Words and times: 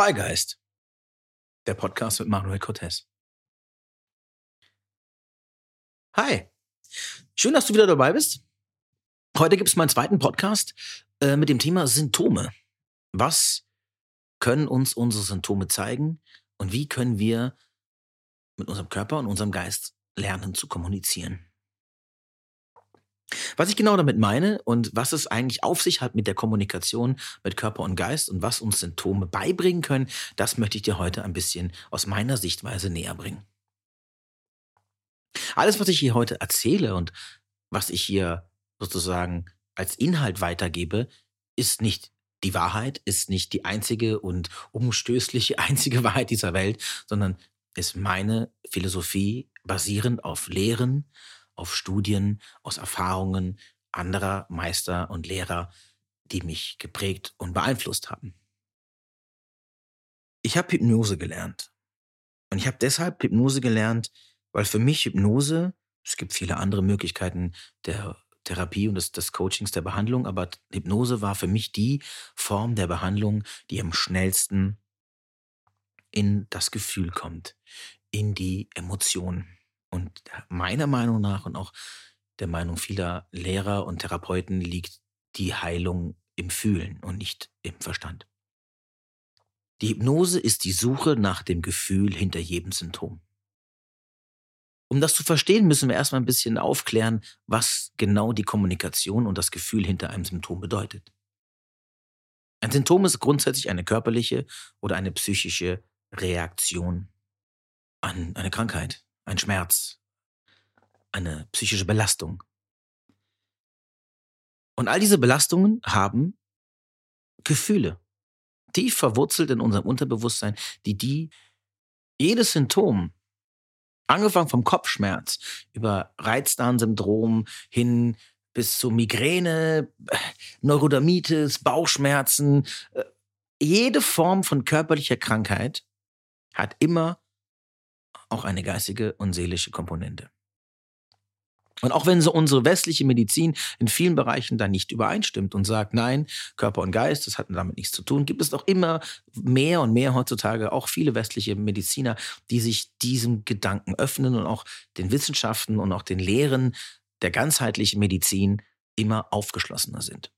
Freigeist, 0.00 0.58
der 1.66 1.74
Podcast 1.74 2.20
mit 2.20 2.28
Manuel 2.30 2.58
Cortez. 2.58 3.06
Hi, 6.16 6.48
schön, 7.34 7.52
dass 7.52 7.66
du 7.66 7.74
wieder 7.74 7.86
dabei 7.86 8.14
bist. 8.14 8.42
Heute 9.36 9.58
gibt 9.58 9.68
es 9.68 9.76
meinen 9.76 9.90
zweiten 9.90 10.18
Podcast 10.18 10.74
äh, 11.20 11.36
mit 11.36 11.50
dem 11.50 11.58
Thema 11.58 11.86
Symptome. 11.86 12.50
Was 13.12 13.66
können 14.38 14.68
uns 14.68 14.94
unsere 14.94 15.22
Symptome 15.22 15.68
zeigen 15.68 16.22
und 16.56 16.72
wie 16.72 16.88
können 16.88 17.18
wir 17.18 17.54
mit 18.56 18.68
unserem 18.68 18.88
Körper 18.88 19.18
und 19.18 19.26
unserem 19.26 19.52
Geist 19.52 19.94
lernen 20.16 20.54
zu 20.54 20.66
kommunizieren? 20.66 21.49
Was 23.56 23.68
ich 23.68 23.76
genau 23.76 23.96
damit 23.96 24.18
meine 24.18 24.60
und 24.62 24.90
was 24.94 25.12
es 25.12 25.26
eigentlich 25.26 25.62
auf 25.62 25.82
sich 25.82 26.00
hat 26.00 26.14
mit 26.14 26.26
der 26.26 26.34
Kommunikation 26.34 27.16
mit 27.44 27.56
Körper 27.56 27.82
und 27.82 27.96
Geist 27.96 28.28
und 28.28 28.42
was 28.42 28.60
uns 28.60 28.80
Symptome 28.80 29.26
beibringen 29.26 29.82
können, 29.82 30.08
das 30.36 30.58
möchte 30.58 30.78
ich 30.78 30.82
dir 30.82 30.98
heute 30.98 31.24
ein 31.24 31.32
bisschen 31.32 31.72
aus 31.90 32.06
meiner 32.06 32.36
Sichtweise 32.36 32.90
näher 32.90 33.14
bringen. 33.14 33.44
Alles, 35.54 35.78
was 35.78 35.88
ich 35.88 35.98
hier 35.98 36.14
heute 36.14 36.40
erzähle 36.40 36.94
und 36.94 37.12
was 37.70 37.90
ich 37.90 38.02
hier 38.02 38.48
sozusagen 38.78 39.46
als 39.74 39.94
Inhalt 39.94 40.40
weitergebe, 40.40 41.08
ist 41.56 41.82
nicht 41.82 42.10
die 42.42 42.54
Wahrheit, 42.54 43.00
ist 43.04 43.28
nicht 43.28 43.52
die 43.52 43.64
einzige 43.64 44.20
und 44.20 44.48
umstößliche 44.72 45.58
einzige 45.58 46.02
Wahrheit 46.04 46.30
dieser 46.30 46.52
Welt, 46.52 46.82
sondern 47.06 47.36
ist 47.76 47.96
meine 47.96 48.52
Philosophie 48.68 49.48
basierend 49.64 50.24
auf 50.24 50.48
Lehren, 50.48 51.08
auf 51.60 51.76
Studien, 51.76 52.40
aus 52.62 52.78
Erfahrungen 52.78 53.58
anderer 53.92 54.46
Meister 54.48 55.10
und 55.10 55.26
Lehrer, 55.26 55.70
die 56.24 56.42
mich 56.42 56.78
geprägt 56.78 57.34
und 57.38 57.52
beeinflusst 57.52 58.10
haben. 58.10 58.34
Ich 60.42 60.56
habe 60.56 60.72
Hypnose 60.72 61.18
gelernt. 61.18 61.72
Und 62.50 62.58
ich 62.58 62.66
habe 62.66 62.78
deshalb 62.80 63.22
Hypnose 63.22 63.60
gelernt, 63.60 64.10
weil 64.52 64.64
für 64.64 64.78
mich 64.78 65.04
Hypnose, 65.04 65.74
es 66.04 66.16
gibt 66.16 66.32
viele 66.32 66.56
andere 66.56 66.82
Möglichkeiten 66.82 67.52
der 67.84 68.16
Therapie 68.44 68.88
und 68.88 68.94
des, 68.94 69.12
des 69.12 69.32
Coachings, 69.32 69.70
der 69.70 69.82
Behandlung, 69.82 70.26
aber 70.26 70.50
Hypnose 70.72 71.20
war 71.20 71.34
für 71.34 71.46
mich 71.46 71.72
die 71.72 72.02
Form 72.34 72.74
der 72.74 72.86
Behandlung, 72.86 73.44
die 73.70 73.80
am 73.80 73.92
schnellsten 73.92 74.78
in 76.10 76.46
das 76.50 76.70
Gefühl 76.70 77.10
kommt, 77.10 77.56
in 78.10 78.34
die 78.34 78.68
Emotionen. 78.74 79.59
Und 79.90 80.22
meiner 80.48 80.86
Meinung 80.86 81.20
nach 81.20 81.46
und 81.46 81.56
auch 81.56 81.72
der 82.38 82.46
Meinung 82.46 82.76
vieler 82.76 83.28
Lehrer 83.32 83.86
und 83.86 84.00
Therapeuten 84.00 84.60
liegt 84.60 85.00
die 85.36 85.54
Heilung 85.54 86.16
im 86.36 86.50
Fühlen 86.50 87.00
und 87.02 87.18
nicht 87.18 87.50
im 87.62 87.78
Verstand. 87.80 88.26
Die 89.80 89.88
Hypnose 89.88 90.38
ist 90.38 90.64
die 90.64 90.72
Suche 90.72 91.16
nach 91.16 91.42
dem 91.42 91.62
Gefühl 91.62 92.14
hinter 92.14 92.38
jedem 92.38 92.72
Symptom. 92.72 93.20
Um 94.88 95.00
das 95.00 95.14
zu 95.14 95.22
verstehen, 95.22 95.68
müssen 95.68 95.88
wir 95.88 95.96
erstmal 95.96 96.20
ein 96.20 96.26
bisschen 96.26 96.58
aufklären, 96.58 97.22
was 97.46 97.92
genau 97.96 98.32
die 98.32 98.42
Kommunikation 98.42 99.26
und 99.26 99.38
das 99.38 99.50
Gefühl 99.50 99.86
hinter 99.86 100.10
einem 100.10 100.24
Symptom 100.24 100.60
bedeutet. 100.60 101.12
Ein 102.60 102.72
Symptom 102.72 103.04
ist 103.04 103.20
grundsätzlich 103.20 103.70
eine 103.70 103.84
körperliche 103.84 104.46
oder 104.80 104.96
eine 104.96 105.12
psychische 105.12 105.82
Reaktion 106.12 107.08
an 108.02 108.34
eine 108.34 108.50
Krankheit, 108.50 109.04
ein 109.30 109.38
Schmerz, 109.38 110.00
eine 111.12 111.48
psychische 111.52 111.84
Belastung. 111.84 112.42
Und 114.76 114.88
all 114.88 114.98
diese 114.98 115.18
Belastungen 115.18 115.80
haben 115.84 116.36
Gefühle, 117.44 118.00
tief 118.72 118.96
verwurzelt 118.96 119.50
in 119.50 119.60
unserem 119.60 119.86
Unterbewusstsein, 119.86 120.56
die 120.84 120.96
die 120.96 121.30
jedes 122.18 122.52
Symptom, 122.52 123.12
angefangen 124.08 124.48
vom 124.48 124.64
Kopfschmerz 124.64 125.38
über 125.72 126.12
Reizdarmsyndrom 126.18 127.46
hin 127.70 128.16
bis 128.52 128.78
zu 128.78 128.90
Migräne, 128.90 129.92
Neurodermitis, 130.60 131.60
Bauchschmerzen, 131.60 132.66
äh, 132.92 133.04
jede 133.62 134.00
Form 134.00 134.42
von 134.42 134.64
körperlicher 134.64 135.16
Krankheit 135.16 135.86
hat 136.52 136.74
immer 136.80 137.22
auch 138.30 138.44
eine 138.44 138.62
geistige 138.62 139.12
und 139.14 139.32
seelische 139.32 139.70
Komponente. 139.70 140.30
Und 141.82 141.92
auch 141.92 142.06
wenn 142.06 142.20
so 142.20 142.32
unsere 142.32 142.64
westliche 142.64 143.04
Medizin 143.04 143.54
in 143.78 143.88
vielen 143.88 144.14
Bereichen 144.14 144.58
da 144.58 144.68
nicht 144.68 144.92
übereinstimmt 144.92 145.54
und 145.54 145.64
sagt, 145.64 145.94
nein, 145.94 146.26
Körper 146.56 146.82
und 146.82 146.92
Geist, 146.92 147.26
das 147.26 147.38
hat 147.38 147.46
damit 147.48 147.76
nichts 147.76 147.92
zu 147.92 148.02
tun, 148.02 148.26
gibt 148.26 148.42
es 148.42 148.50
doch 148.50 148.66
immer 148.66 149.00
mehr 149.32 149.80
und 149.80 149.92
mehr 149.92 150.14
heutzutage 150.14 150.72
auch 150.72 150.88
viele 150.88 151.14
westliche 151.14 151.56
Mediziner, 151.56 152.16
die 152.50 152.60
sich 152.60 152.90
diesem 152.98 153.44
Gedanken 153.44 153.94
öffnen 153.94 154.34
und 154.34 154.46
auch 154.46 154.64
den 154.98 155.10
Wissenschaften 155.10 155.78
und 155.78 155.92
auch 155.92 156.02
den 156.02 156.18
Lehren 156.18 156.74
der 157.22 157.30
ganzheitlichen 157.30 157.98
Medizin 157.98 158.62
immer 158.96 159.32
aufgeschlossener 159.32 160.02
sind. 160.02 160.30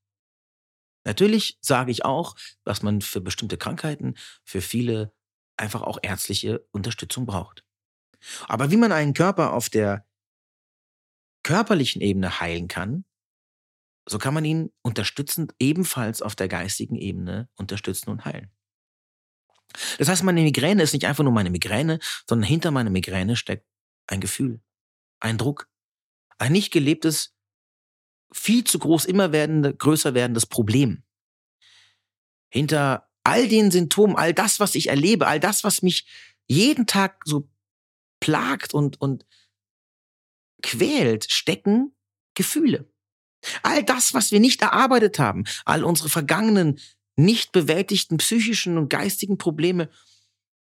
Natürlich 1.04 1.58
sage 1.60 1.90
ich 1.90 2.04
auch, 2.04 2.36
dass 2.64 2.82
man 2.82 3.00
für 3.00 3.20
bestimmte 3.20 3.56
Krankheiten, 3.56 4.14
für 4.44 4.60
viele 4.60 5.12
einfach 5.56 5.82
auch 5.82 5.98
ärztliche 6.00 6.64
Unterstützung 6.70 7.26
braucht. 7.26 7.64
Aber 8.48 8.70
wie 8.70 8.76
man 8.76 8.92
einen 8.92 9.14
Körper 9.14 9.52
auf 9.52 9.68
der 9.68 10.06
körperlichen 11.42 12.00
Ebene 12.00 12.40
heilen 12.40 12.68
kann, 12.68 13.04
so 14.06 14.18
kann 14.18 14.34
man 14.34 14.44
ihn 14.44 14.72
unterstützend 14.82 15.54
ebenfalls 15.58 16.22
auf 16.22 16.34
der 16.34 16.48
geistigen 16.48 16.96
Ebene 16.96 17.48
unterstützen 17.56 18.10
und 18.10 18.24
heilen. 18.24 18.50
Das 19.98 20.08
heißt, 20.08 20.22
meine 20.22 20.42
Migräne 20.42 20.82
ist 20.82 20.92
nicht 20.92 21.06
einfach 21.06 21.24
nur 21.24 21.32
meine 21.32 21.50
Migräne, 21.50 21.98
sondern 22.28 22.46
hinter 22.46 22.70
meiner 22.70 22.90
Migräne 22.90 23.36
steckt 23.36 23.66
ein 24.06 24.20
Gefühl, 24.20 24.60
ein 25.20 25.38
Druck, 25.38 25.68
ein 26.38 26.52
nicht 26.52 26.72
gelebtes, 26.72 27.34
viel 28.32 28.64
zu 28.64 28.78
groß, 28.78 29.04
immer 29.04 29.32
werdende, 29.32 29.74
größer 29.74 30.14
werdendes 30.14 30.46
Problem. 30.46 31.04
Hinter 32.50 33.08
all 33.24 33.48
den 33.48 33.70
Symptomen, 33.70 34.16
all 34.16 34.34
das, 34.34 34.60
was 34.60 34.74
ich 34.74 34.88
erlebe, 34.88 35.26
all 35.26 35.40
das, 35.40 35.64
was 35.64 35.82
mich 35.82 36.06
jeden 36.48 36.86
Tag 36.86 37.20
so 37.24 37.48
plagt 38.22 38.72
und, 38.72 39.00
und 39.00 39.26
quält, 40.62 41.30
stecken 41.30 41.94
Gefühle. 42.34 42.88
All 43.62 43.82
das, 43.82 44.14
was 44.14 44.30
wir 44.30 44.38
nicht 44.38 44.62
erarbeitet 44.62 45.18
haben, 45.18 45.44
all 45.64 45.82
unsere 45.82 46.08
vergangenen, 46.08 46.78
nicht 47.16 47.52
bewältigten 47.52 48.16
psychischen 48.18 48.78
und 48.78 48.88
geistigen 48.88 49.36
Probleme, 49.36 49.90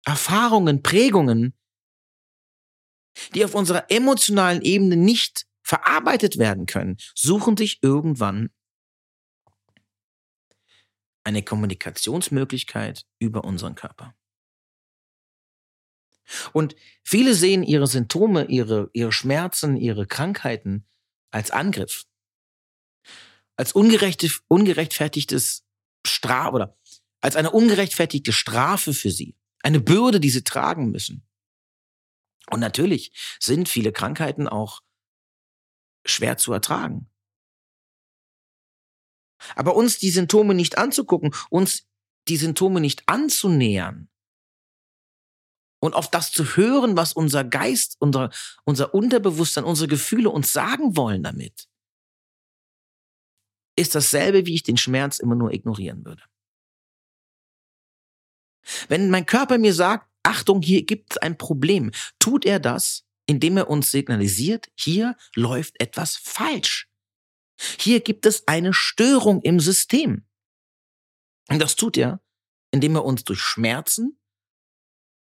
Erfahrungen, 0.05 0.83
Prägungen, 0.83 1.53
die 3.33 3.43
auf 3.43 3.55
unserer 3.55 3.89
emotionalen 3.89 4.61
Ebene 4.61 4.95
nicht 4.95 5.47
verarbeitet 5.63 6.37
werden 6.37 6.67
können, 6.67 6.97
suchen 7.15 7.57
sich 7.57 7.79
irgendwann 7.81 8.51
eine 11.23 11.43
Kommunikationsmöglichkeit 11.43 13.05
über 13.19 13.43
unseren 13.43 13.75
Körper. 13.75 14.15
Und 16.53 16.75
viele 17.03 17.33
sehen 17.33 17.63
ihre 17.63 17.87
Symptome, 17.87 18.45
ihre, 18.45 18.89
ihre 18.93 19.11
Schmerzen, 19.11 19.77
ihre 19.77 20.05
Krankheiten 20.05 20.85
als 21.31 21.51
Angriff. 21.51 22.05
Als 23.55 23.73
ungerechtfertigtes 23.73 25.65
Strafe 26.05 26.55
oder 26.55 26.77
als 27.21 27.35
eine 27.35 27.51
ungerechtfertigte 27.51 28.31
Strafe 28.31 28.93
für 28.93 29.11
sie. 29.11 29.35
Eine 29.61 29.81
Bürde, 29.81 30.19
die 30.19 30.29
sie 30.29 30.43
tragen 30.43 30.91
müssen. 30.91 31.27
Und 32.49 32.59
natürlich 32.61 33.11
sind 33.39 33.69
viele 33.69 33.91
Krankheiten 33.91 34.47
auch 34.47 34.81
schwer 36.05 36.37
zu 36.37 36.53
ertragen. 36.53 37.09
Aber 39.55 39.75
uns 39.75 39.97
die 39.97 40.09
Symptome 40.09 40.53
nicht 40.53 40.77
anzugucken, 40.77 41.33
uns 41.49 41.87
die 42.27 42.37
Symptome 42.37 42.81
nicht 42.81 43.07
anzunähern, 43.07 44.08
und 45.79 45.93
auf 45.93 46.09
das 46.09 46.31
zu 46.31 46.43
hören, 46.57 46.97
was 46.97 47.13
unser 47.13 47.43
Geist, 47.43 47.95
unser, 47.99 48.31
unser 48.65 48.93
Unterbewusstsein, 48.93 49.63
unsere 49.63 49.87
Gefühle 49.87 50.29
uns 50.29 50.51
sagen 50.51 50.95
wollen 50.95 51.23
damit, 51.23 51.67
ist 53.75 53.95
dasselbe, 53.95 54.45
wie 54.45 54.55
ich 54.55 54.63
den 54.63 54.77
Schmerz 54.77 55.19
immer 55.19 55.35
nur 55.35 55.53
ignorieren 55.53 56.05
würde. 56.05 56.23
Wenn 58.87 59.09
mein 59.09 59.25
Körper 59.25 59.57
mir 59.57 59.73
sagt, 59.73 60.09
Achtung, 60.23 60.61
hier 60.61 60.85
gibt 60.85 61.13
es 61.13 61.17
ein 61.17 61.37
Problem, 61.37 61.91
tut 62.19 62.45
er 62.45 62.59
das, 62.59 63.05
indem 63.25 63.57
er 63.57 63.69
uns 63.69 63.89
signalisiert, 63.91 64.69
hier 64.75 65.15
läuft 65.35 65.79
etwas 65.81 66.17
falsch. 66.17 66.89
Hier 67.79 68.01
gibt 68.01 68.25
es 68.25 68.47
eine 68.47 68.73
Störung 68.73 69.41
im 69.41 69.59
System. 69.59 70.25
Und 71.49 71.59
das 71.59 71.75
tut 71.75 71.97
er, 71.97 72.21
indem 72.71 72.95
er 72.95 73.05
uns 73.05 73.23
durch 73.23 73.39
Schmerzen, 73.39 74.18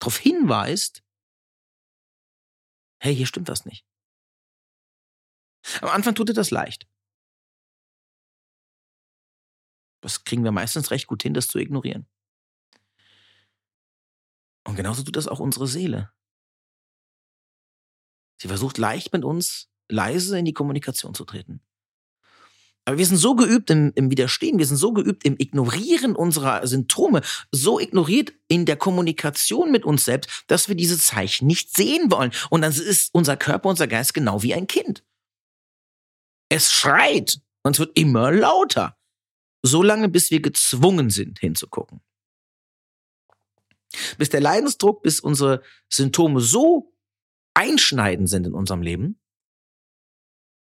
darauf 0.01 0.19
hinweist, 0.19 1.05
hey, 3.01 3.15
hier 3.15 3.27
stimmt 3.27 3.49
was 3.49 3.65
nicht. 3.65 3.87
Am 5.81 5.89
Anfang 5.89 6.15
tut 6.15 6.29
er 6.31 6.35
das 6.35 6.51
leicht. 6.51 6.89
Das 10.03 10.25
kriegen 10.25 10.45
wir 10.45 10.53
meistens 10.53 10.91
recht 10.91 11.07
gut 11.07 11.23
hin, 11.23 11.35
das 11.35 11.49
zu 11.49 11.59
ignorieren. 11.59 12.09
Und 14.67 14.77
genauso 14.77 15.03
tut 15.03 15.17
das 15.17 15.29
auch 15.29 15.41
unsere 15.41 15.67
Seele. 15.67 16.13
Sie 18.41 18.49
versucht 18.49 18.79
leicht 18.79 19.13
mit 19.13 19.25
uns 19.25 19.71
leise 19.89 20.39
in 20.39 20.45
die 20.45 20.55
Kommunikation 20.55 21.15
zu 21.15 21.25
treten. 21.25 21.63
Aber 22.91 22.99
wir 22.99 23.07
sind 23.07 23.19
so 23.19 23.37
geübt 23.37 23.71
im, 23.71 23.93
im, 23.95 24.11
Widerstehen, 24.11 24.59
wir 24.59 24.67
sind 24.67 24.77
so 24.77 24.93
geübt 24.93 25.25
im 25.25 25.37
Ignorieren 25.39 26.17
unserer 26.17 26.67
Symptome, 26.67 27.23
so 27.53 27.79
ignoriert 27.79 28.33
in 28.49 28.67
der 28.67 28.77
Kommunikation 28.77 29.71
mit 29.71 29.85
uns 29.85 30.05
selbst, 30.05 30.43
dass 30.49 30.67
wir 30.67 30.75
diese 30.75 30.99
Zeichen 30.99 31.47
nicht 31.47 31.73
sehen 31.73 32.11
wollen. 32.11 32.33
Und 32.51 32.63
dann 32.63 32.73
ist 32.73 33.15
unser 33.15 33.37
Körper, 33.37 33.69
unser 33.69 33.87
Geist 33.87 34.13
genau 34.13 34.43
wie 34.43 34.55
ein 34.55 34.67
Kind. 34.67 35.05
Es 36.49 36.73
schreit 36.73 37.41
und 37.63 37.77
es 37.77 37.79
wird 37.79 37.97
immer 37.97 38.33
lauter. 38.33 38.99
So 39.63 39.85
lange, 39.85 40.09
bis 40.09 40.33
wir 40.33 40.43
gezwungen 40.43 41.11
sind, 41.11 41.39
hinzugucken. 41.39 42.01
Bis 44.19 44.31
der 44.31 44.41
Leidensdruck, 44.41 45.05
bis 45.05 45.21
unsere 45.21 45.63
Symptome 45.89 46.41
so 46.41 46.93
einschneidend 47.55 48.29
sind 48.29 48.49
in 48.49 48.53
unserem 48.53 48.83
Leben, 48.83 49.21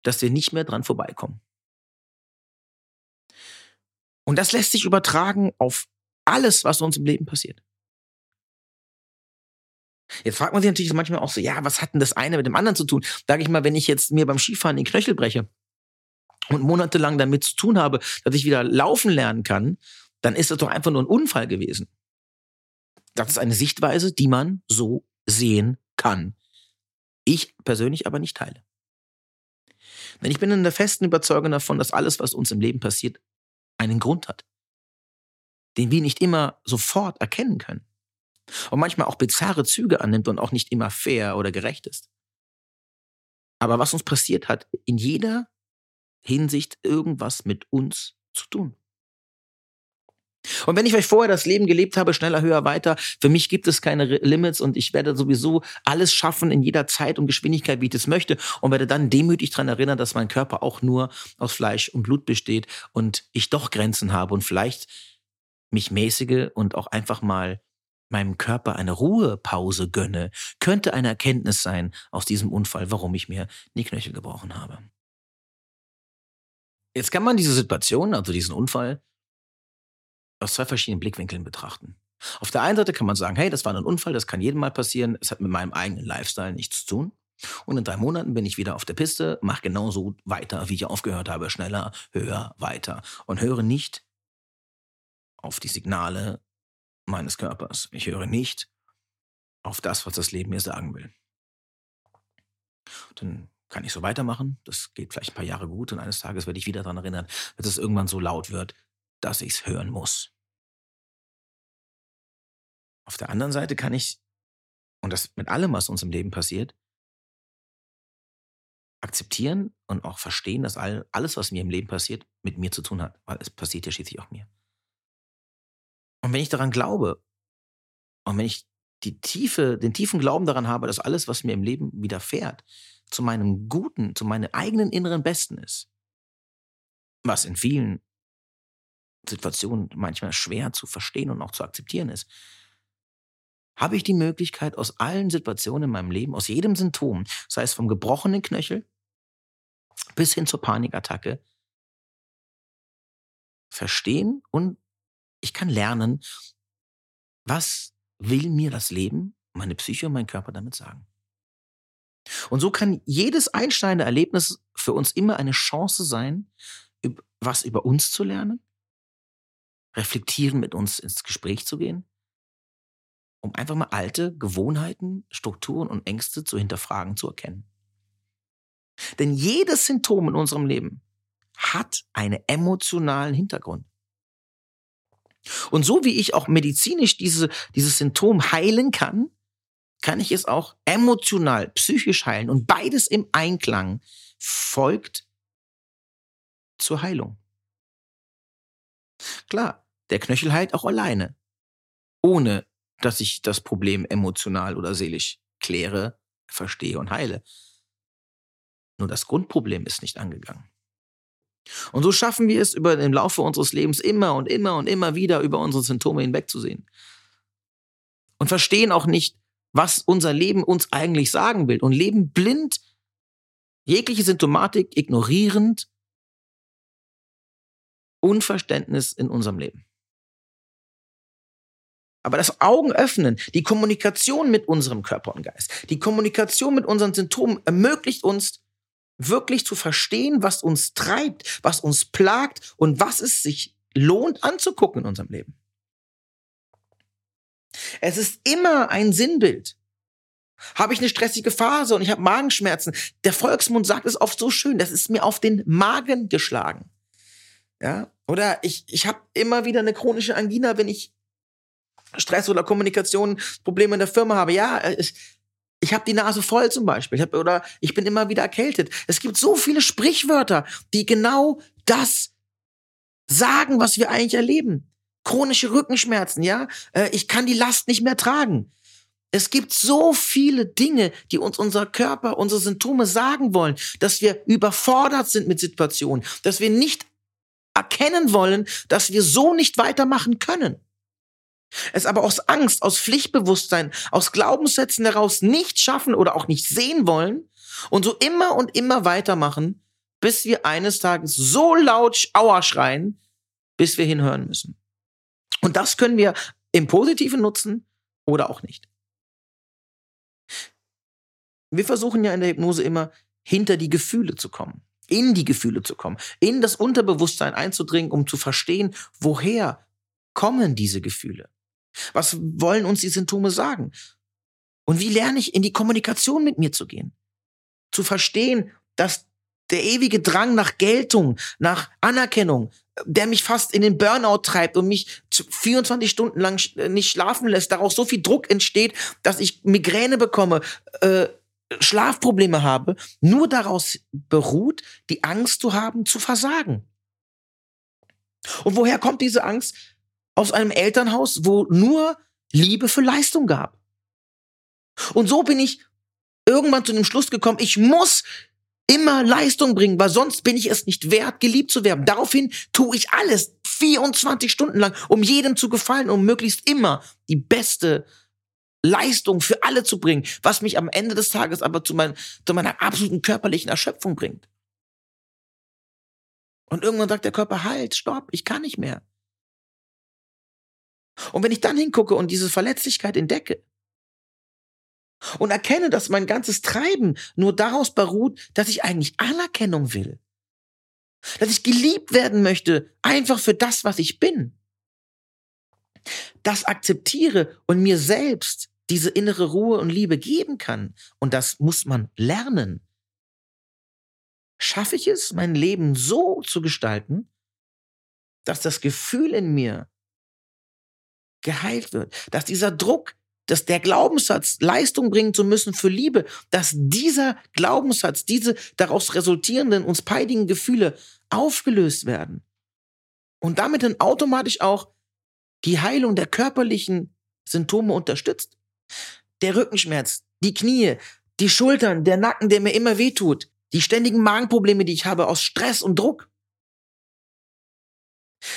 dass 0.04 0.22
wir 0.22 0.30
nicht 0.30 0.54
mehr 0.54 0.64
dran 0.64 0.84
vorbeikommen. 0.84 1.42
Und 4.26 4.38
das 4.38 4.52
lässt 4.52 4.72
sich 4.72 4.86
übertragen 4.86 5.52
auf 5.58 5.86
alles, 6.26 6.64
was 6.64 6.82
uns 6.82 6.98
im 6.98 7.06
Leben 7.06 7.26
passiert. 7.26 7.62
Jetzt 10.24 10.38
fragt 10.38 10.54
man 10.54 10.62
sich 10.62 10.70
natürlich 10.70 10.94
manchmal 10.94 11.20
auch 11.20 11.30
so, 11.30 11.42
ja, 11.42 11.64
was 11.64 11.82
hat 11.82 11.94
denn 11.94 12.00
das 12.00 12.14
eine 12.14 12.38
mit 12.38 12.46
dem 12.46 12.56
anderen 12.56 12.76
zu 12.76 12.86
tun? 12.86 13.04
Sag 13.28 13.42
ich 13.42 13.50
mal, 13.50 13.64
wenn 13.64 13.76
ich 13.76 13.88
jetzt 13.88 14.12
mir 14.12 14.26
beim 14.26 14.38
Skifahren 14.38 14.76
den 14.76 14.86
Knöchel 14.86 15.16
breche 15.16 15.50
und 16.50 16.62
monatelang 16.62 17.18
damit 17.18 17.44
zu 17.44 17.56
tun 17.56 17.78
habe, 17.78 18.00
dass 18.24 18.36
ich 18.36 18.46
wieder 18.46 18.64
laufen 18.64 19.12
lernen 19.12 19.44
kann, 19.44 19.78
dann 20.22 20.36
ist 20.36 20.52
das 20.52 20.58
doch 20.58 20.70
einfach 20.70 20.92
nur 20.92 21.02
ein 21.02 21.08
Unfall 21.08 21.48
gewesen. 21.48 21.88
Das 23.16 23.30
ist 23.30 23.38
eine 23.38 23.54
Sichtweise, 23.54 24.14
die 24.14 24.28
man 24.28 24.62
so 24.68 25.06
sehen 25.26 25.78
kann. 25.98 26.36
Ich 27.26 27.56
persönlich 27.64 28.08
aber 28.08 28.20
nicht 28.20 28.38
teile. 28.38 28.64
Denn 30.22 30.32
ich 30.32 30.40
bin 30.40 30.52
in 30.52 30.64
der 30.64 30.72
festen 30.72 31.06
Überzeugung 31.06 31.52
davon, 31.52 31.78
dass 31.78 31.92
alles, 31.92 32.20
was 32.20 32.34
uns 32.34 32.52
im 32.52 32.60
Leben 32.60 32.80
passiert, 32.80 33.20
einen 33.84 34.00
Grund 34.00 34.28
hat, 34.28 34.46
den 35.78 35.92
wir 35.92 36.02
nicht 36.02 36.22
immer 36.22 36.62
sofort 36.64 37.20
erkennen 37.22 37.58
können 37.58 37.86
und 38.72 38.80
manchmal 38.80 39.08
auch 39.08 39.16
bizarre 39.16 39.64
Züge 39.64 40.02
annimmt 40.02 40.28
und 40.28 40.40
auch 40.40 40.52
nicht 40.52 40.72
immer 40.72 40.90
fair 40.90 41.38
oder 41.38 41.52
gerecht 41.52 41.88
ist. 41.88 42.10
Aber 43.60 43.80
was 43.80 43.94
uns 43.94 44.04
passiert 44.04 44.50
hat, 44.50 44.68
in 44.86 44.98
jeder 44.98 45.48
Hinsicht 46.22 46.78
irgendwas 46.84 47.46
mit 47.46 47.66
uns 47.72 48.18
zu 48.34 48.48
tun. 48.50 48.76
Und 50.66 50.76
wenn 50.76 50.86
ich 50.86 50.96
euch 50.96 51.06
vorher 51.06 51.30
das 51.30 51.46
Leben 51.46 51.68
gelebt 51.68 51.96
habe, 51.98 52.14
schneller, 52.14 52.42
höher, 52.42 52.66
weiter, 52.66 52.96
für 53.22 53.30
mich 53.30 53.50
gibt 53.50 53.68
es 53.68 53.82
keine 53.82 54.06
Limits 54.06 54.60
und 54.62 54.76
ich 54.76 54.94
werde 54.94 55.16
sowieso 55.16 55.62
alles 55.86 56.14
schaffen 56.14 56.52
in 56.52 56.62
jeder 56.62 56.88
Zeit 56.88 57.18
und 57.18 57.28
Geschwindigkeit, 57.28 57.82
wie 57.82 57.86
ich 57.86 57.92
das 57.92 58.08
möchte 58.08 58.38
und 58.62 58.72
werde 58.72 58.88
dann 58.88 59.10
demütig 59.10 59.52
daran 59.52 59.70
erinnern, 59.70 59.98
dass 59.98 60.16
mein 60.16 60.28
Körper 60.28 60.62
auch 60.64 60.82
nur 60.82 61.10
aus 61.38 61.54
Fleisch 61.54 61.90
und 61.90 62.04
Blut 62.04 62.26
besteht 62.26 62.68
und 62.92 63.26
ich 63.32 63.50
doch 63.50 63.72
Grenzen 63.72 64.12
habe 64.12 64.34
und 64.34 64.44
vielleicht 64.44 64.88
mich 65.72 65.92
mäßige 65.92 66.50
und 66.54 66.76
auch 66.76 66.88
einfach 66.88 67.22
mal 67.22 67.62
meinem 68.10 68.38
Körper 68.38 68.76
eine 68.76 68.92
Ruhepause 68.92 69.90
gönne, 69.90 70.30
könnte 70.60 70.94
eine 70.94 71.08
Erkenntnis 71.08 71.64
sein 71.64 71.94
aus 72.12 72.26
diesem 72.26 72.52
Unfall, 72.52 72.92
warum 72.92 73.16
ich 73.16 73.28
mir 73.28 73.48
die 73.74 73.84
Knöchel 73.84 74.14
gebrochen 74.14 74.56
habe. 74.56 74.78
Jetzt 76.96 77.12
kann 77.12 77.24
man 77.24 77.38
diese 77.38 77.54
Situation, 77.54 78.14
also 78.14 78.32
diesen 78.32 78.54
Unfall, 78.54 79.02
aus 80.44 80.54
zwei 80.54 80.66
verschiedenen 80.66 81.00
Blickwinkeln 81.00 81.44
betrachten. 81.44 81.96
Auf 82.40 82.52
der 82.52 82.62
einen 82.62 82.78
Seite 82.78 82.94
kann 82.94 83.08
man 83.08 83.16
sagen, 83.16 83.36
hey, 83.36 83.50
das 83.50 83.66
war 83.66 83.76
ein 83.76 83.84
Unfall, 83.84 84.14
das 84.14 84.28
kann 84.28 84.42
jedem 84.42 84.60
mal 84.60 84.72
passieren, 84.72 85.18
es 85.20 85.32
hat 85.32 85.42
mit 85.42 85.52
meinem 85.52 85.74
eigenen 85.74 86.06
Lifestyle 86.06 86.54
nichts 86.54 86.86
zu 86.86 86.96
tun. 86.96 87.12
Und 87.66 87.78
in 87.78 87.84
drei 87.84 87.98
Monaten 87.98 88.34
bin 88.34 88.46
ich 88.46 88.58
wieder 88.58 88.76
auf 88.76 88.86
der 88.86 88.94
Piste, 88.94 89.40
mache 89.42 89.62
genauso 89.62 90.16
weiter, 90.24 90.70
wie 90.70 90.76
ich 90.76 90.86
aufgehört 90.86 91.30
habe, 91.30 91.50
schneller, 91.50 91.92
höher, 92.12 92.56
weiter 92.58 93.02
und 93.26 93.42
höre 93.42 93.64
nicht 93.64 94.06
auf 95.38 95.60
die 95.60 95.68
Signale 95.68 96.42
meines 97.06 97.38
Körpers. 97.38 97.90
Ich 97.92 98.08
höre 98.08 98.26
nicht 98.26 98.70
auf 99.64 99.82
das, 99.82 100.06
was 100.06 100.14
das 100.14 100.32
Leben 100.32 100.52
mir 100.52 100.62
sagen 100.62 100.94
will. 100.94 101.14
Dann 103.16 103.50
kann 103.70 103.84
ich 103.84 103.92
so 103.92 104.02
weitermachen. 104.02 104.60
Das 104.64 104.94
geht 104.94 105.14
vielleicht 105.14 105.32
ein 105.32 105.36
paar 105.36 105.44
Jahre 105.44 105.68
gut 105.68 105.92
und 105.92 106.00
eines 106.00 106.20
Tages 106.20 106.46
werde 106.46 106.60
ich 106.60 106.68
wieder 106.68 106.84
daran 106.84 106.98
erinnern, 106.98 107.28
dass 107.58 107.66
es 107.66 107.78
irgendwann 107.78 108.08
so 108.08 108.20
laut 108.20 108.52
wird, 108.52 108.74
dass 109.20 109.42
ich 109.42 109.54
es 109.54 109.66
hören 109.66 109.90
muss. 109.90 110.33
Auf 113.06 113.18
der 113.18 113.30
anderen 113.30 113.52
Seite 113.52 113.76
kann 113.76 113.94
ich, 113.94 114.20
und 115.02 115.12
das 115.12 115.36
mit 115.36 115.48
allem, 115.50 115.74
was 115.74 115.90
uns 115.90 116.04
im 116.04 116.12
Leben 116.12 116.32
passiert, 116.32 116.76
akzeptieren 119.02 119.76
und 119.88 120.06
auch 120.06 120.18
verstehen, 120.18 120.64
dass 120.64 120.78
all, 120.78 121.08
alles, 121.12 121.36
was 121.36 121.52
mir 121.52 121.62
im 121.62 121.70
Leben 121.70 121.88
passiert, 121.88 122.26
mit 122.42 122.58
mir 122.58 122.72
zu 122.72 122.82
tun 122.82 123.02
hat, 123.02 123.20
weil 123.26 123.38
es 123.42 123.50
passiert 123.50 123.86
ja 123.86 123.92
schließlich 123.92 124.20
auch 124.20 124.32
mir. 124.32 124.48
Und 126.24 126.32
wenn 126.32 126.42
ich 126.42 126.50
daran 126.50 126.72
glaube 126.72 127.22
und 128.26 128.38
wenn 128.38 128.46
ich 128.46 128.66
die 129.04 129.20
tiefe, 129.20 129.78
den 129.78 129.94
tiefen 129.94 130.22
Glauben 130.22 130.46
daran 130.46 130.70
habe, 130.70 130.88
dass 130.88 131.00
alles, 131.00 131.28
was 131.28 131.44
mir 131.44 131.52
im 131.52 131.64
Leben 131.64 131.92
widerfährt, 131.94 132.64
zu 133.12 133.22
meinem 133.22 133.68
Guten, 133.68 134.16
zu 134.16 134.24
meinem 134.24 134.50
eigenen 134.54 134.90
inneren 134.92 135.22
Besten 135.22 135.58
ist, 135.58 135.92
was 137.26 137.44
in 137.44 137.58
vielen 137.58 138.02
Situationen 139.28 139.90
manchmal 139.96 140.32
schwer 140.32 140.72
zu 140.72 140.88
verstehen 140.88 141.30
und 141.30 141.42
auch 141.42 141.52
zu 141.52 141.64
akzeptieren 141.64 142.10
ist, 142.10 142.30
habe 143.76 143.96
ich 143.96 144.04
die 144.04 144.14
Möglichkeit, 144.14 144.78
aus 144.78 145.00
allen 145.00 145.30
Situationen 145.30 145.84
in 145.84 145.90
meinem 145.90 146.12
Leben, 146.12 146.36
aus 146.36 146.48
jedem 146.48 146.76
Symptom, 146.76 147.26
sei 147.48 147.64
es 147.64 147.74
vom 147.74 147.88
gebrochenen 147.88 148.42
Knöchel 148.42 148.88
bis 150.16 150.34
hin 150.34 150.46
zur 150.46 150.62
Panikattacke, 150.62 151.44
verstehen 153.70 154.44
und 154.52 154.78
ich 155.42 155.54
kann 155.54 155.70
lernen, 155.70 156.22
was 157.46 157.94
will 158.20 158.50
mir 158.50 158.72
das 158.72 158.92
Leben, 158.92 159.36
meine 159.54 159.76
Psyche 159.76 160.08
und 160.08 160.14
mein 160.14 160.28
Körper 160.28 160.52
damit 160.52 160.76
sagen. 160.76 161.08
Und 162.50 162.62
so 162.62 162.72
kann 162.72 163.02
jedes 163.06 163.50
einschneidende 163.50 164.06
Erlebnis 164.06 164.64
für 164.76 164.94
uns 164.94 165.12
immer 165.12 165.38
eine 165.38 165.52
Chance 165.52 166.06
sein, 166.06 166.50
was 167.42 167.64
über 167.64 167.84
uns 167.86 168.12
zu 168.12 168.24
lernen, 168.24 168.64
reflektieren 169.96 170.60
mit 170.60 170.74
uns 170.74 171.00
ins 171.00 171.24
Gespräch 171.24 171.66
zu 171.66 171.78
gehen 171.78 172.08
um 173.44 173.54
einfach 173.56 173.76
mal 173.76 173.90
alte 173.92 174.36
Gewohnheiten, 174.36 175.26
Strukturen 175.30 175.90
und 175.90 176.08
Ängste 176.08 176.46
zu 176.46 176.58
hinterfragen, 176.58 177.18
zu 177.18 177.28
erkennen. 177.28 177.66
Denn 179.20 179.34
jedes 179.34 179.86
Symptom 179.86 180.30
in 180.30 180.36
unserem 180.36 180.66
Leben 180.66 181.02
hat 181.58 182.06
einen 182.14 182.40
emotionalen 182.48 183.34
Hintergrund. 183.34 183.86
Und 185.72 185.84
so 185.84 186.06
wie 186.06 186.20
ich 186.20 186.34
auch 186.34 186.48
medizinisch 186.48 187.18
diese, 187.18 187.50
dieses 187.76 187.98
Symptom 187.98 188.52
heilen 188.54 188.92
kann, 188.92 189.30
kann 190.02 190.22
ich 190.22 190.32
es 190.32 190.46
auch 190.46 190.78
emotional, 190.86 191.70
psychisch 191.72 192.26
heilen. 192.26 192.50
Und 192.50 192.66
beides 192.66 193.08
im 193.08 193.28
Einklang 193.34 194.00
folgt 194.40 195.28
zur 196.78 197.02
Heilung. 197.02 197.38
Klar, 199.50 199.86
der 200.12 200.20
Knöchel 200.20 200.54
heilt 200.54 200.74
auch 200.74 200.86
alleine, 200.86 201.36
ohne 202.22 202.66
dass 203.06 203.20
ich 203.20 203.42
das 203.42 203.62
Problem 203.62 204.06
emotional 204.06 204.78
oder 204.78 204.96
seelisch 204.96 205.40
kläre, 205.60 206.20
verstehe 206.48 207.00
und 207.00 207.10
heile. 207.10 207.44
Nur 208.98 209.08
das 209.08 209.28
Grundproblem 209.28 209.86
ist 209.86 210.02
nicht 210.02 210.18
angegangen. 210.18 210.70
Und 211.92 212.04
so 212.04 212.12
schaffen 212.12 212.48
wir 212.48 212.62
es 212.62 212.74
über 212.74 212.96
den 212.96 213.14
Laufe 213.14 213.42
unseres 213.42 213.74
Lebens 213.74 214.00
immer 214.00 214.36
und 214.36 214.48
immer 214.48 214.76
und 214.76 214.88
immer 214.88 215.16
wieder 215.16 215.40
über 215.40 215.60
unsere 215.60 215.84
Symptome 215.84 216.22
hinwegzusehen. 216.22 216.86
Und 218.38 218.48
verstehen 218.48 218.92
auch 218.92 219.06
nicht, 219.06 219.38
was 219.72 220.00
unser 220.00 220.34
Leben 220.34 220.64
uns 220.64 220.92
eigentlich 220.92 221.32
sagen 221.32 221.68
will. 221.68 221.80
Und 221.80 221.94
leben 221.94 222.32
blind, 222.32 222.82
jegliche 223.86 224.24
Symptomatik 224.24 224.98
ignorierend, 224.98 225.90
Unverständnis 228.20 229.14
in 229.14 229.30
unserem 229.30 229.60
Leben. 229.60 229.86
Aber 232.24 232.38
das 232.38 232.62
Augen 232.62 232.94
öffnen, 232.94 233.38
die 233.54 233.64
Kommunikation 233.64 234.50
mit 234.50 234.68
unserem 234.68 235.04
Körper 235.04 235.36
und 235.36 235.44
Geist, 235.44 235.72
die 235.90 236.00
Kommunikation 236.00 236.74
mit 236.74 236.86
unseren 236.86 237.14
Symptomen 237.14 237.62
ermöglicht 237.66 238.24
uns 238.24 238.64
wirklich 239.18 239.66
zu 239.66 239.76
verstehen, 239.76 240.42
was 240.42 240.64
uns 240.64 240.94
treibt, 240.94 241.60
was 241.64 241.82
uns 241.82 242.06
plagt 242.06 242.74
und 242.78 243.00
was 243.00 243.20
es 243.20 243.44
sich 243.44 243.76
lohnt 243.94 244.44
anzugucken 244.44 245.02
in 245.02 245.08
unserem 245.08 245.30
Leben. 245.30 245.56
Es 248.02 248.18
ist 248.18 248.40
immer 248.44 248.90
ein 248.90 249.14
Sinnbild. 249.14 249.78
Habe 250.76 250.94
ich 250.94 251.00
eine 251.00 251.10
stressige 251.10 251.52
Phase 251.52 251.96
und 251.96 252.02
ich 252.02 252.10
habe 252.10 252.22
Magenschmerzen. 252.22 252.96
Der 253.24 253.34
Volksmund 253.34 253.86
sagt 253.86 254.06
es 254.06 254.20
oft 254.20 254.40
so 254.40 254.50
schön, 254.50 254.78
das 254.78 254.92
ist 254.92 255.10
mir 255.10 255.24
auf 255.24 255.40
den 255.40 255.62
Magen 255.66 256.30
geschlagen. 256.30 256.90
Ja? 257.82 258.12
Oder 258.28 258.64
ich, 258.64 258.86
ich 258.88 259.06
habe 259.06 259.20
immer 259.34 259.66
wieder 259.66 259.82
eine 259.82 259.94
chronische 259.94 260.36
Angina, 260.36 260.78
wenn 260.78 260.88
ich 260.88 261.13
Stress 262.18 262.50
oder 262.50 262.64
Kommunikationsprobleme 262.64 263.96
in 263.96 264.00
der 264.00 264.08
Firma 264.08 264.36
habe. 264.36 264.54
Ja, 264.54 264.82
ich, 264.98 265.14
ich 265.80 265.94
habe 265.94 266.06
die 266.06 266.14
Nase 266.14 266.42
voll 266.42 266.72
zum 266.72 266.86
Beispiel. 266.86 267.18
Ich 267.18 267.22
hab, 267.22 267.34
oder 267.36 267.64
ich 267.82 267.94
bin 267.94 268.06
immer 268.06 268.30
wieder 268.30 268.42
erkältet. 268.42 268.90
Es 269.08 269.20
gibt 269.20 269.38
so 269.38 269.56
viele 269.56 269.82
Sprichwörter, 269.82 270.66
die 270.94 271.06
genau 271.06 271.60
das 271.86 272.32
sagen, 273.30 273.80
was 273.80 273.98
wir 273.98 274.10
eigentlich 274.10 274.36
erleben. 274.36 274.90
Chronische 275.24 275.72
Rückenschmerzen, 275.72 276.44
ja. 276.44 276.68
Äh, 276.94 277.10
ich 277.12 277.28
kann 277.28 277.46
die 277.46 277.54
Last 277.54 277.88
nicht 277.88 278.02
mehr 278.02 278.18
tragen. 278.18 278.72
Es 279.32 279.50
gibt 279.50 279.74
so 279.74 280.14
viele 280.14 280.68
Dinge, 280.68 281.12
die 281.32 281.40
uns 281.40 281.58
unser 281.58 281.88
Körper, 281.88 282.38
unsere 282.38 282.62
Symptome 282.62 283.08
sagen 283.08 283.54
wollen, 283.54 283.76
dass 284.00 284.22
wir 284.22 284.44
überfordert 284.46 285.28
sind 285.28 285.48
mit 285.48 285.60
Situationen, 285.60 286.24
dass 286.44 286.60
wir 286.60 286.70
nicht 286.70 287.08
erkennen 287.74 288.32
wollen, 288.32 288.68
dass 288.90 289.12
wir 289.12 289.24
so 289.24 289.56
nicht 289.56 289.80
weitermachen 289.80 290.38
können. 290.38 290.76
Es 291.92 292.06
aber 292.06 292.24
aus 292.24 292.40
Angst, 292.48 292.84
aus 292.84 293.00
Pflichtbewusstsein, 293.00 293.92
aus 294.12 294.32
Glaubenssätzen 294.32 295.06
heraus 295.06 295.42
nicht 295.42 295.80
schaffen 295.80 296.16
oder 296.16 296.36
auch 296.36 296.48
nicht 296.48 296.68
sehen 296.68 297.08
wollen 297.08 297.50
und 297.90 298.06
so 298.06 298.14
immer 298.16 298.56
und 298.56 298.76
immer 298.78 299.06
weitermachen, 299.06 299.84
bis 300.20 300.46
wir 300.46 300.66
eines 300.66 301.00
Tages 301.00 301.36
so 301.36 301.76
laut 301.76 302.30
Aua 302.34 302.62
schreien, 302.62 303.20
bis 303.78 303.98
wir 303.98 304.06
hinhören 304.06 304.48
müssen. 304.48 304.78
Und 305.62 305.76
das 305.76 305.98
können 305.98 306.18
wir 306.18 306.34
im 306.72 306.88
Positiven 306.88 307.42
nutzen 307.42 307.88
oder 308.26 308.50
auch 308.50 308.64
nicht. 308.64 308.88
Wir 311.72 311.86
versuchen 311.86 312.24
ja 312.24 312.34
in 312.34 312.42
der 312.42 312.50
Hypnose 312.50 312.84
immer 312.84 313.12
hinter 313.44 313.78
die 313.78 313.90
Gefühle 313.90 314.36
zu 314.36 314.50
kommen, 314.50 314.82
in 315.08 315.34
die 315.34 315.46
Gefühle 315.46 315.82
zu 315.82 315.96
kommen, 315.96 316.18
in 316.40 316.62
das 316.62 316.76
Unterbewusstsein 316.76 317.54
einzudringen, 317.54 318.12
um 318.12 318.28
zu 318.28 318.38
verstehen, 318.38 318.96
woher 319.20 319.86
kommen 320.34 320.76
diese 320.76 321.02
Gefühle? 321.02 321.50
Was 322.14 322.38
wollen 322.40 322.86
uns 322.86 323.02
die 323.02 323.10
Symptome 323.10 323.52
sagen? 323.52 323.92
Und 324.86 325.00
wie 325.00 325.10
lerne 325.10 325.40
ich 325.40 325.54
in 325.54 325.62
die 325.62 325.74
Kommunikation 325.74 326.44
mit 326.44 326.58
mir 326.58 326.72
zu 326.72 326.88
gehen? 326.88 327.14
Zu 327.92 328.04
verstehen, 328.04 328.72
dass 328.96 329.28
der 329.70 329.84
ewige 329.84 330.20
Drang 330.20 330.56
nach 330.56 330.78
Geltung, 330.78 331.40
nach 331.58 331.90
Anerkennung, 332.02 332.72
der 333.06 333.28
mich 333.28 333.44
fast 333.44 333.74
in 333.74 333.82
den 333.82 333.98
Burnout 333.98 334.40
treibt 334.40 334.78
und 334.78 334.88
mich 334.88 335.24
24 335.32 336.10
Stunden 336.10 336.40
lang 336.40 336.62
äh, 336.76 336.90
nicht 336.90 337.10
schlafen 337.10 337.48
lässt, 337.48 337.72
daraus 337.72 337.96
so 337.96 338.06
viel 338.06 338.22
Druck 338.22 338.52
entsteht, 338.52 338.94
dass 339.24 339.40
ich 339.40 339.64
Migräne 339.64 340.18
bekomme, 340.18 340.62
äh, 341.02 341.28
Schlafprobleme 341.80 342.62
habe, 342.62 342.96
nur 343.20 343.48
daraus 343.48 344.00
beruht, 344.12 344.84
die 345.10 345.24
Angst 345.24 345.62
zu 345.62 345.74
haben, 345.74 346.06
zu 346.06 346.20
versagen. 346.20 346.88
Und 348.64 348.76
woher 348.76 349.00
kommt 349.00 349.22
diese 349.22 349.44
Angst? 349.44 349.93
Aus 350.36 350.52
einem 350.52 350.72
Elternhaus, 350.72 351.46
wo 351.46 351.66
nur 351.70 352.18
Liebe 352.52 352.88
für 352.88 353.02
Leistung 353.02 353.48
gab. 353.48 353.78
Und 355.14 355.28
so 355.28 355.44
bin 355.44 355.60
ich 355.60 355.80
irgendwann 356.48 356.86
zu 356.86 356.94
dem 356.94 357.06
Schluss 357.06 357.30
gekommen, 357.30 357.60
ich 357.60 357.78
muss 357.78 358.24
immer 358.88 359.24
Leistung 359.24 359.76
bringen, 359.76 360.00
weil 360.00 360.10
sonst 360.10 360.44
bin 360.44 360.58
ich 360.58 360.70
es 360.70 360.86
nicht 360.86 361.10
wert, 361.10 361.40
geliebt 361.40 361.72
zu 361.72 361.84
werden. 361.84 362.06
Daraufhin 362.06 362.52
tue 362.74 362.96
ich 362.96 363.10
alles 363.12 363.56
24 363.66 364.52
Stunden 364.52 364.80
lang, 364.80 364.94
um 365.08 365.24
jedem 365.24 365.56
zu 365.56 365.70
gefallen, 365.70 366.10
um 366.10 366.26
möglichst 366.26 366.70
immer 366.70 367.04
die 367.30 367.38
beste 367.38 368.06
Leistung 368.86 369.40
für 369.40 369.64
alle 369.64 369.84
zu 369.84 370.00
bringen, 370.00 370.26
was 370.42 370.62
mich 370.62 370.78
am 370.78 370.90
Ende 370.90 371.16
des 371.16 371.30
Tages 371.30 371.62
aber 371.62 371.84
zu, 371.84 371.94
mein, 371.94 372.16
zu 372.46 372.54
meiner 372.54 372.82
absoluten 372.82 373.22
körperlichen 373.22 373.70
Erschöpfung 373.70 374.16
bringt. 374.16 374.50
Und 376.70 376.84
irgendwann 376.84 377.10
sagt 377.10 377.24
der 377.24 377.32
Körper, 377.32 377.64
halt, 377.64 377.96
stopp, 377.96 378.28
ich 378.32 378.44
kann 378.44 378.62
nicht 378.62 378.78
mehr. 378.78 379.02
Und 381.32 381.44
wenn 381.44 381.52
ich 381.52 381.62
dann 381.62 381.78
hingucke 381.78 382.16
und 382.16 382.32
diese 382.32 382.50
Verletzlichkeit 382.50 383.18
entdecke, 383.18 383.64
und 385.40 385.52
erkenne, 385.52 385.90
dass 385.90 386.10
mein 386.10 386.28
ganzes 386.28 386.62
Treiben 386.62 387.18
nur 387.36 387.56
daraus 387.56 387.94
beruht, 387.94 388.40
dass 388.54 388.68
ich 388.68 388.84
eigentlich 388.84 389.14
Anerkennung 389.18 389.94
will. 389.94 390.20
Dass 391.40 391.50
ich 391.50 391.64
geliebt 391.64 392.14
werden 392.14 392.44
möchte, 392.44 392.90
einfach 393.02 393.40
für 393.40 393.54
das, 393.54 393.84
was 393.84 394.00
ich 394.00 394.20
bin. 394.20 394.58
Das 396.44 396.66
akzeptiere 396.66 397.58
und 397.66 397.82
mir 397.82 397.98
selbst 397.98 398.70
diese 398.90 399.10
innere 399.10 399.46
Ruhe 399.46 399.80
und 399.80 399.90
Liebe 399.90 400.18
geben 400.18 400.58
kann. 400.58 400.94
Und 401.20 401.34
das 401.34 401.60
muss 401.60 401.86
man 401.86 402.10
lernen. 402.18 402.82
Schaffe 404.60 404.98
ich 404.98 405.08
es, 405.08 405.32
mein 405.32 405.56
Leben 405.56 405.96
so 405.96 406.42
zu 406.42 406.62
gestalten, 406.62 407.30
dass 408.44 408.60
das 408.60 408.82
Gefühl 408.82 409.34
in 409.34 409.54
mir 409.54 409.90
geheilt 411.44 411.94
wird, 411.94 412.14
dass 412.32 412.46
dieser 412.46 412.72
Druck 412.72 413.16
dass 413.46 413.66
der 413.66 413.80
Glaubenssatz, 413.80 414.58
Leistung 414.62 415.10
bringen 415.10 415.34
zu 415.34 415.44
müssen 415.44 415.74
für 415.74 415.90
Liebe, 415.90 416.26
dass 416.50 416.72
dieser 416.74 417.38
Glaubenssatz, 417.54 418.26
diese 418.26 418.56
daraus 418.78 419.16
resultierenden, 419.16 419.84
uns 419.84 420.02
peinlichen 420.02 420.48
Gefühle 420.48 420.98
aufgelöst 421.30 422.06
werden. 422.06 422.44
Und 423.40 423.60
damit 423.60 423.84
dann 423.84 424.00
automatisch 424.00 424.62
auch 424.62 424.90
die 425.66 425.80
Heilung 425.80 426.16
der 426.16 426.28
körperlichen 426.28 427.14
Symptome 427.48 427.94
unterstützt. 427.94 428.58
Der 429.42 429.56
Rückenschmerz, 429.56 430.24
die 430.42 430.54
Knie, 430.54 430.96
die 431.40 431.50
Schultern, 431.50 432.06
der 432.06 432.18
Nacken, 432.18 432.48
der 432.48 432.62
mir 432.62 432.74
immer 432.74 432.98
wehtut, 432.98 433.50
die 433.74 433.82
ständigen 433.82 434.22
Magenprobleme, 434.22 434.86
die 434.86 434.94
ich 434.94 435.06
habe 435.06 435.28
aus 435.28 435.42
Stress 435.42 435.82
und 435.82 436.00
Druck. 436.00 436.30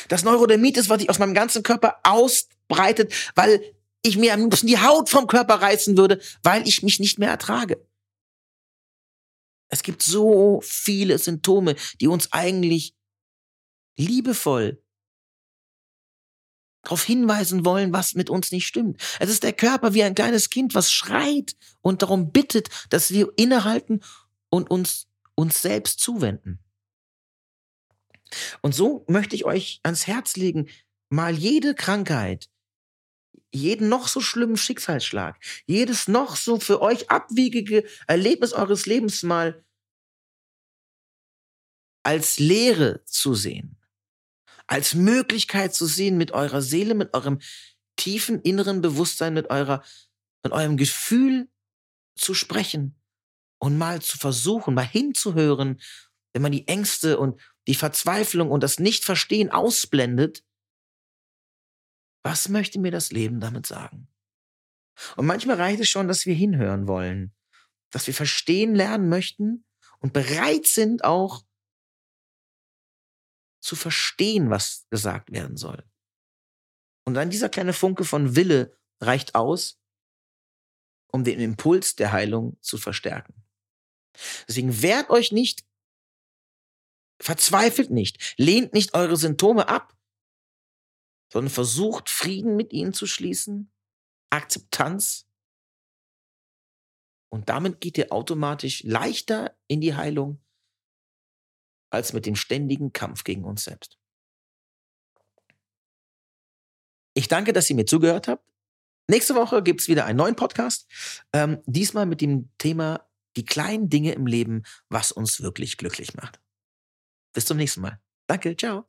Das 0.09 0.25
Neurodermitis, 0.25 0.89
was 0.89 1.01
sich 1.01 1.11
aus 1.11 1.19
meinem 1.19 1.35
ganzen 1.35 1.63
Körper 1.63 2.01
ausbreitet, 2.69 3.13
weil 3.35 3.63
ich 4.03 4.17
mir 4.17 4.35
am 4.35 4.43
liebsten 4.43 4.67
die 4.67 4.79
Haut 4.79 5.09
vom 5.09 5.27
Körper 5.27 5.55
reißen 5.55 5.97
würde, 5.97 6.21
weil 6.43 6.67
ich 6.67 6.83
mich 6.83 7.01
nicht 7.01 7.19
mehr 7.19 7.31
ertrage. 7.31 7.85
Es 9.69 9.83
gibt 9.83 10.03
so 10.03 10.61
viele 10.63 11.19
Symptome, 11.19 11.75
die 12.01 12.07
uns 12.07 12.33
eigentlich 12.33 12.95
liebevoll 13.97 14.81
darauf 16.85 17.03
hinweisen 17.03 17.65
wollen, 17.65 17.93
was 17.93 18.15
mit 18.15 18.31
uns 18.31 18.53
nicht 18.53 18.67
stimmt. 18.67 19.01
Es 19.19 19.29
ist 19.29 19.43
der 19.43 19.53
Körper 19.53 19.93
wie 19.93 20.05
ein 20.05 20.15
kleines 20.15 20.51
Kind, 20.51 20.75
was 20.77 20.93
schreit 20.93 21.57
und 21.81 22.03
darum 22.03 22.31
bittet, 22.31 22.69
dass 22.91 23.11
wir 23.11 23.33
innehalten 23.37 24.03
und 24.51 24.71
uns 24.71 25.09
uns 25.35 25.61
selbst 25.61 26.01
zuwenden. 26.01 26.61
Und 28.63 28.75
so 28.75 29.05
möchte 29.09 29.35
ich 29.35 29.45
euch 29.45 29.81
ans 29.83 30.07
Herz 30.07 30.37
legen, 30.37 30.69
mal 31.11 31.35
jede 31.35 31.75
Krankheit, 31.75 32.49
jeden 33.57 33.89
noch 33.89 34.09
so 34.09 34.21
schlimmen 34.21 34.57
Schicksalsschlag, 34.57 35.37
jedes 35.67 36.09
noch 36.09 36.37
so 36.37 36.61
für 36.61 36.81
euch 36.83 37.11
abwiegige 37.11 37.85
Erlebnis 38.07 38.53
eures 38.53 38.87
Lebens 38.87 39.23
mal 39.23 39.65
als 42.05 42.39
Lehre 42.39 43.03
zu 43.05 43.35
sehen, 43.35 43.77
als 44.69 44.95
Möglichkeit 44.95 45.75
zu 45.75 45.87
sehen, 45.87 46.17
mit 46.17 46.31
eurer 46.33 46.63
Seele, 46.63 46.95
mit 46.95 47.15
eurem 47.15 47.41
tiefen 47.97 48.41
inneren 48.43 48.81
Bewusstsein, 48.81 49.35
mit 49.35 49.51
eurer, 49.51 49.83
mit 50.45 50.53
eurem 50.53 50.77
Gefühl 50.77 51.49
zu 52.15 52.35
sprechen 52.35 52.95
und 53.59 53.77
mal 53.77 54.01
zu 54.03 54.19
versuchen, 54.19 54.75
mal 54.75 54.87
hinzuhören, 54.87 55.81
wenn 56.33 56.43
man 56.43 56.53
die 56.53 56.69
Ängste 56.69 57.19
und 57.19 57.41
die 57.67 57.75
Verzweiflung 57.75 58.51
und 58.51 58.63
das 58.63 58.79
Nichtverstehen 58.79 59.51
ausblendet 59.51 60.45
was 62.27 62.49
möchte 62.49 62.81
mir 62.81 62.91
das 62.91 63.13
Leben 63.13 63.39
damit 63.39 63.67
sagen? 63.67 64.09
Und 65.17 65.27
manchmal 65.27 65.59
reicht 65.59 65.79
es 65.79 65.89
schon, 65.89 66.09
dass 66.09 66.27
wir 66.27 66.35
hinhören 66.35 66.89
wollen, 66.89 67.33
dass 67.91 68.09
wir 68.09 68.15
verstehen 68.15 68.75
lernen 68.75 69.09
möchten 69.09 69.65
und 70.01 70.13
bereit 70.13 70.67
sind 70.67 71.05
auch 71.05 71.45
zu 73.61 73.77
verstehen, 73.77 74.51
was 74.51 74.89
gesagt 74.91 75.31
werden 75.31 75.57
soll. 75.57 75.89
Und 77.05 77.15
dann 77.15 77.31
dieser 77.31 77.49
kleine 77.49 77.73
Funke 77.73 78.05
von 78.05 78.35
Wille 78.35 78.77
reicht 79.01 79.37
aus, 79.37 79.81
um 81.13 81.23
den 81.23 81.39
Impuls 81.39 81.95
der 81.95 82.11
Heilung 82.11 82.59
zu 82.61 82.77
verstärken. 82.77 83.45
Deswegen 84.49 84.83
wehrt 84.83 85.11
euch 85.11 85.31
nicht, 85.31 85.65
verzweifelt 87.21 87.91
nicht, 87.91 88.35
lehnt 88.37 88.75
nicht 88.75 88.95
eure 88.95 89.17
Symptome 89.17 89.69
ab, 89.69 89.96
sondern 91.37 91.53
versucht, 91.53 92.09
Frieden 92.09 92.57
mit 92.57 92.73
ihnen 92.73 92.95
zu 92.95 93.07
schließen, 93.07 93.71
Akzeptanz. 94.31 95.29
Und 97.31 97.51
damit 97.51 97.83
geht 97.83 97.99
ihr 97.99 98.11
automatisch 98.11 98.83
leichter 98.85 99.55
in 99.67 99.83
die 99.83 99.95
Heilung 99.95 100.43
als 101.91 102.15
mit 102.15 102.25
dem 102.25 102.37
ständigen 102.37 102.95
Kampf 102.95 103.23
gegen 103.23 103.45
uns 103.45 103.65
selbst. 103.65 103.99
Ich 107.13 107.29
danke, 107.29 107.53
dass 107.53 107.69
ihr 107.69 107.77
mir 107.77 107.85
zugehört 107.85 108.29
habt. 108.29 108.51
Nächste 109.07 109.35
Woche 109.35 109.63
gibt 109.63 109.83
es 109.83 109.89
wieder 109.89 110.07
einen 110.07 110.17
neuen 110.17 110.37
Podcast. 110.37 110.91
Ähm, 111.35 111.63
diesmal 111.67 112.07
mit 112.07 112.23
dem 112.23 112.49
Thema 112.57 113.07
die 113.37 113.45
kleinen 113.45 113.91
Dinge 113.91 114.13
im 114.13 114.27
Leben, 114.27 114.63
was 114.89 115.13
uns 115.13 115.43
wirklich 115.43 115.77
glücklich 115.77 116.15
macht. 116.15 116.41
Bis 117.35 117.45
zum 117.45 117.59
nächsten 117.59 117.83
Mal. 117.83 118.01
Danke, 118.27 118.57
ciao. 118.57 118.89